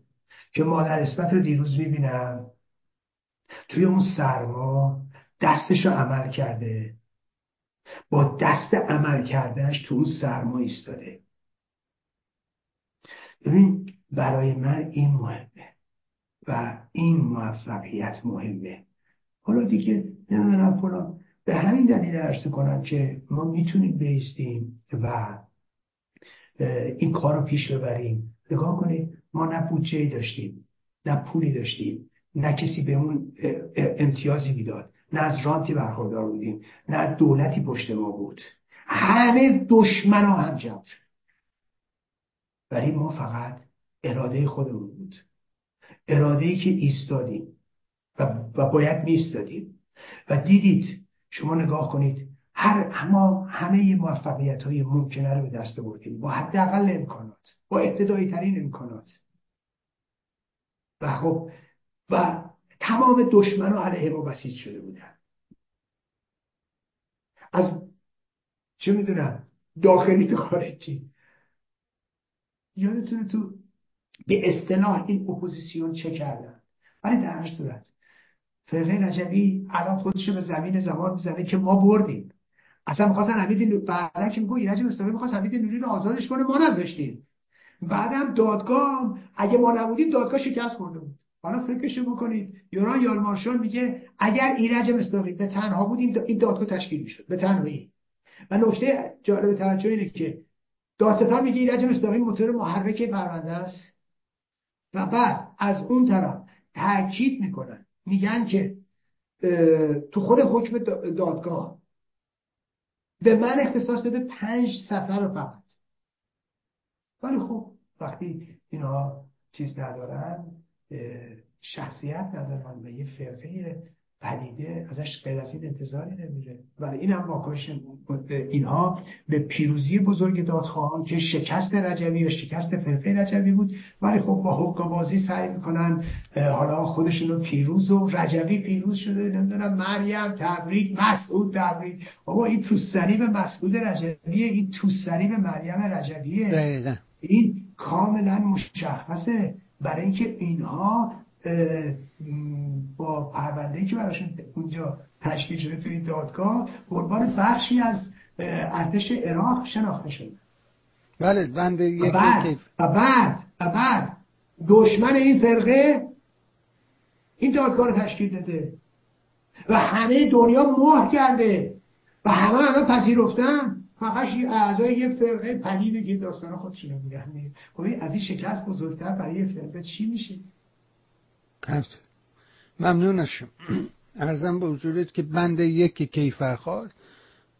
که 0.53 0.63
مادر 0.63 0.99
اسمت 0.99 1.33
رو 1.33 1.39
دیروز 1.39 1.77
می‌بینم. 1.77 2.45
توی 3.69 3.85
اون 3.85 4.03
سرما 4.17 5.01
دستش 5.41 5.85
رو 5.85 5.91
عمل 5.91 6.31
کرده. 6.31 6.93
با 8.09 8.37
دست 8.41 8.73
عمل 8.73 9.23
کردهش 9.23 9.85
تو 9.87 9.95
اون 9.95 10.05
سرما 10.21 10.57
ایستاده. 10.57 11.19
ببین 13.45 13.93
برای 14.11 14.55
من 14.55 14.89
این 14.91 15.13
مهمه 15.13 15.69
و 16.47 16.77
این 16.91 17.17
موفقیت 17.17 18.21
مهمه. 18.25 18.86
حالا 19.47 19.63
دیگه 19.63 19.93
نمی‌دونم 20.31 20.81
فلان. 20.81 21.19
به 21.45 21.55
همین 21.55 21.85
دلیل 21.85 22.15
عرض 22.15 22.47
کنم 22.47 22.81
که 22.81 23.21
ما 23.31 23.43
می‌تونیم 23.43 23.97
بیستیم 23.97 24.81
و 24.93 25.37
این 26.99 27.11
کار 27.11 27.35
رو 27.35 27.41
پیش 27.41 27.71
ببریم. 27.71 28.35
نگاه 28.51 28.79
کنید 28.79 29.17
ما 29.33 29.45
نه 29.45 29.69
بودجه 29.69 30.09
داشتیم 30.09 30.65
نه 31.05 31.15
پولی 31.15 31.53
داشتیم 31.53 32.09
نه 32.35 32.53
کسی 32.53 32.83
به 32.83 32.93
اون 32.93 33.31
امتیازی 33.75 34.53
می‌داد. 34.53 34.89
نه 35.13 35.19
از 35.19 35.45
رانتی 35.45 35.73
برخوردار 35.73 36.31
بودیم 36.31 36.61
نه 36.89 37.15
دولتی 37.15 37.61
پشت 37.63 37.91
ما 37.91 38.11
بود. 38.11 38.41
همه 38.85 39.65
دشمن 39.69 40.25
ها 40.25 40.35
هم 40.35 40.57
جمع 40.57 40.83
شد. 40.85 41.07
ولی 42.71 42.91
ما 42.91 43.09
فقط 43.09 43.61
اراده 44.03 44.47
خودمون 44.47 44.87
بود. 44.87 45.15
اراده 46.07 46.45
ای 46.45 46.57
که 46.57 46.69
ایستادیم. 46.69 47.47
و, 48.19 48.23
و 48.55 48.69
باید 48.69 49.03
میستادیم 49.03 49.79
و 50.29 50.41
دیدید 50.41 51.07
شما 51.29 51.55
نگاه 51.55 51.91
کنید 51.91 52.27
هر 52.53 53.07
ما 53.07 53.45
همه 53.45 53.95
موفقیت 53.95 54.63
های 54.63 54.83
ممکنه 54.83 55.33
رو 55.33 55.41
به 55.41 55.49
دست 55.49 55.79
بردیم 55.79 56.19
با 56.19 56.29
حداقل 56.29 56.89
امکانات 56.89 57.55
با 57.69 57.79
ابتدایی 57.79 58.31
ترین 58.31 58.63
امکانات. 58.63 59.09
و 61.01 61.17
خب 61.17 61.51
و 62.09 62.43
تمام 62.79 63.29
دشمن 63.31 63.73
ها 63.73 63.85
علیه 63.85 64.09
ما 64.09 64.21
بسیج 64.21 64.55
شده 64.55 64.79
بودن. 64.79 65.13
از 67.53 67.71
چه 68.77 68.91
می‌دونم 68.91 69.47
داخلی 69.81 70.27
تا 70.27 70.35
خارجی. 70.35 71.11
یادتونه 72.75 73.27
تو 73.27 73.53
به 74.27 74.49
اصطلاح 74.49 75.05
این 75.07 75.29
اپوزیسیون 75.29 75.93
چه 75.93 76.11
کردن؟ 76.11 76.61
ولی 77.03 77.17
در 77.17 77.41
هر 77.41 77.47
فرقه 78.67 78.93
رجوی 78.93 79.67
الان 79.69 79.97
خودش 79.97 80.29
به 80.29 80.41
زمین 80.41 80.81
زمان 80.81 81.13
می‌زنه 81.13 81.43
که 81.43 81.57
ما 81.57 81.75
بردیم. 81.75 82.31
اصلا 82.87 83.07
می‌خواستن 83.07 83.33
حمید 83.33 83.85
بعدا 83.85 84.29
که 84.29 84.41
میگو 84.41 84.55
ایرج 84.55 84.81
مصداقی 84.81 85.11
می‌خواست 85.11 85.33
حمید 85.33 85.55
نوری 85.55 85.79
رو 85.79 85.87
آزادش 85.87 86.27
کنه 86.27 86.43
ما 86.43 86.57
نذاشتیم. 86.57 87.27
بعدم 87.81 88.33
دادگاه 88.33 89.19
اگه 89.35 89.57
ما 89.57 89.71
نبودیم 89.71 90.09
دادگاه 90.09 90.39
شکست 90.39 90.75
خورده 90.75 90.99
بود. 90.99 91.15
حالا 91.43 91.67
فکرشو 91.67 92.15
بکنید. 92.15 92.53
یوران 92.71 93.01
یالمارشون 93.01 93.57
میگه 93.57 94.01
اگر 94.19 94.55
ایرج 94.57 94.91
مصداقی 94.91 95.33
به 95.33 95.47
تنها 95.47 95.85
بود 95.85 95.99
این 95.99 96.37
دادگاه 96.37 96.65
تشکیل 96.65 97.01
می‌شد 97.01 97.27
به 97.27 97.37
تنهایی. 97.37 97.91
و 98.51 98.57
نکته 98.57 99.13
جالب 99.23 99.57
توجه 99.57 99.89
اینه 99.89 100.09
که 100.09 100.41
دادستان 100.99 101.43
میگه 101.43 101.59
ایرج 101.59 101.83
مصداقی 101.83 102.17
موتور 102.17 102.51
محرک 102.51 103.09
پرونده 103.09 103.51
است. 103.51 103.97
و 104.93 105.05
بعد 105.05 105.47
از 105.57 105.81
اون 105.81 106.05
طرف 106.05 106.41
تاکید 106.75 107.41
می‌کنن 107.41 107.86
میگن 108.07 108.45
که 108.45 108.77
تو 110.11 110.21
خود 110.21 110.39
حکم 110.39 110.77
دادگاه 111.13 111.77
به 113.21 113.35
من 113.35 113.59
اختصاص 113.59 114.03
داده 114.03 114.19
پنج 114.19 114.69
سفر 114.89 115.27
فقط. 115.27 115.63
ولی 117.23 117.39
خب 117.39 117.71
وقتی 118.01 118.59
اینها 118.69 119.25
چیز 119.51 119.79
ندارن 119.79 120.45
شخصیت 121.61 122.31
ندارن 122.33 122.85
و 122.85 122.89
یه 122.89 123.17
فرقه 123.17 123.83
پدیده 124.21 124.87
ازش 124.91 125.23
غیر 125.23 125.39
از 125.39 125.53
این 125.53 125.65
انتظاری 125.65 126.11
نمیره. 126.11 126.55
ولی 126.79 126.97
این 126.97 127.11
هم 127.11 127.27
واکنش 127.27 127.71
اینها 128.29 128.99
به 129.29 129.39
پیروزی 129.39 129.99
بزرگ 129.99 130.45
دادخواهان 130.45 131.03
که 131.03 131.19
شکست 131.19 131.75
رجوی 131.75 132.25
و 132.25 132.29
شکست 132.29 132.77
فرقه 132.77 133.09
رجوی 133.09 133.51
بود. 133.51 133.73
ولی 134.01 134.19
خب 134.19 134.25
با 134.25 134.73
بازی 134.89 135.19
سعی 135.19 135.49
می‌کنن 135.49 136.03
حالا 136.35 136.85
خودشون 136.85 137.27
رو 137.27 137.39
پیروز 137.39 137.91
و 137.91 138.07
رجوی 138.07 138.57
پیروز 138.57 138.95
شده 138.95 139.23
نمی‌دونم 139.23 139.73
مریم 139.73 140.31
تبریک 140.31 140.99
مسعود 141.01 141.53
تبریک. 141.53 142.07
بابا 142.25 142.45
این 142.45 142.61
توسری 142.61 143.17
به 143.17 143.27
مسعود 143.27 143.77
رجویه 143.77 144.17
این 144.47 144.71
توسری 144.71 145.27
به 145.27 145.37
مریم 145.37 145.93
رجویه. 145.93 146.97
این 147.21 147.61
کاملا 147.77 148.39
مشخصه. 148.39 149.55
برای 149.81 150.01
اینکه 150.01 150.35
اینها 150.39 151.13
با 152.97 153.31
پرونده 153.31 153.85
که 153.85 153.95
براشون 153.95 154.29
اونجا 154.55 154.97
تشکیل 155.21 155.59
شده 155.59 155.75
توی 155.75 155.99
دادگاه 155.99 156.69
عنوان 156.91 157.35
بخشی 157.35 157.79
از 157.79 158.09
ارتش 158.39 159.11
عراق 159.11 159.65
شناخته 159.65 160.09
شده. 160.09 160.31
بله 161.19 161.47
بنده 161.47 161.99
و 161.99 162.11
بعد 162.11 162.57
و 162.79 162.87
بعد 162.87 163.39
و 163.59 163.69
بعد 163.69 164.17
دشمن 164.67 165.15
این 165.15 165.39
فرقه 165.39 166.07
این 167.37 167.51
دادگاه 167.51 167.87
رو 167.87 167.99
تشکیل 167.99 168.33
داده. 168.33 168.73
و 169.69 169.77
همه 169.77 170.29
دنیا 170.31 170.63
مهر 170.77 171.11
کرده. 171.11 171.73
و 172.25 172.31
همه 172.31 172.57
همه 172.57 172.85
پذیرفتن. 172.85 173.77
فقط 173.99 174.27
اعضای 174.51 174.97
یه 174.97 175.09
فرقه 175.09 175.57
پلیده 175.57 176.03
که 176.03 176.17
داستان 176.17 176.55
خودشون 176.55 176.91
میگن. 176.91 177.23
خب 177.73 177.85
از 178.01 178.11
این 178.11 178.21
شکست 178.21 178.65
بزرگتر 178.65 179.11
برای 179.11 179.35
یه 179.35 179.45
فرقه 179.45 179.83
چی 179.83 180.05
میشه؟ 180.05 180.35
هست 182.79 182.81
ممنون 182.81 183.19
ازشم 183.19 183.49
ارزم 184.15 184.59
به 184.59 184.65
حضورت 184.65 185.13
که 185.13 185.21
بند 185.21 185.59
یک 185.59 186.11
کیفرخواست 186.11 186.93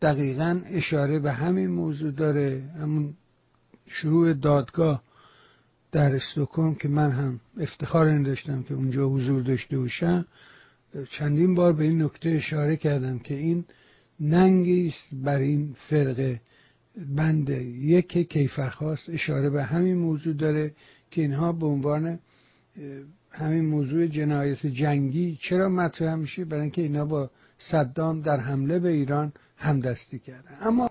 دقیقا 0.02 0.62
اشاره 0.66 1.20
به 1.20 1.32
همین 1.32 1.68
موضوع 1.68 2.12
داره. 2.12 2.64
همون 2.80 3.14
شروع 3.88 4.34
دادگاه 4.34 5.04
در 5.92 6.16
استوکن 6.16 6.74
که 6.74 6.88
من 6.88 7.12
هم 7.12 7.40
افتخار 7.60 8.08
این 8.08 8.24
داشتم 8.24 8.64
که 8.64 8.74
اونجا 8.74 9.10
حضور 9.10 9.42
داشته 9.42 9.80
باشم. 9.80 10.26
چندین 11.12 11.56
بار 11.56 11.74
به 11.74 11.84
این 11.84 12.02
نکته 12.02 12.30
اشاره 12.30 12.78
کردم 12.78 13.20
که 13.20 13.34
این 13.34 13.66
ننگی 14.20 14.88
است 14.88 15.24
بر 15.24 15.40
این 15.40 15.76
فرقه. 15.90 16.42
بند 17.16 17.50
یک 17.50 18.30
کیفرخواست 18.30 19.10
اشاره 19.10 19.50
به 19.50 19.64
همین 19.64 19.98
موضوع 19.98 20.34
داره 20.34 20.72
که 21.12 21.22
اینها 21.22 21.52
به 21.52 21.66
عنوان 21.66 22.20
همین 23.38 23.66
موضوع 23.66 24.08
جنایت 24.08 24.66
جنگی 24.66 25.38
چرا 25.42 25.70
مطرح 25.70 26.16
میشه؟ 26.16 26.46
برای 26.46 26.62
اینکه 26.62 26.82
اینا 26.82 27.06
با 27.06 27.30
صدام 27.58 28.22
در 28.22 28.40
حمله 28.40 28.80
به 28.80 28.90
ایران 28.90 29.34
همدستی 29.58 30.20
کردن. 30.20 30.58
اما 30.62 30.86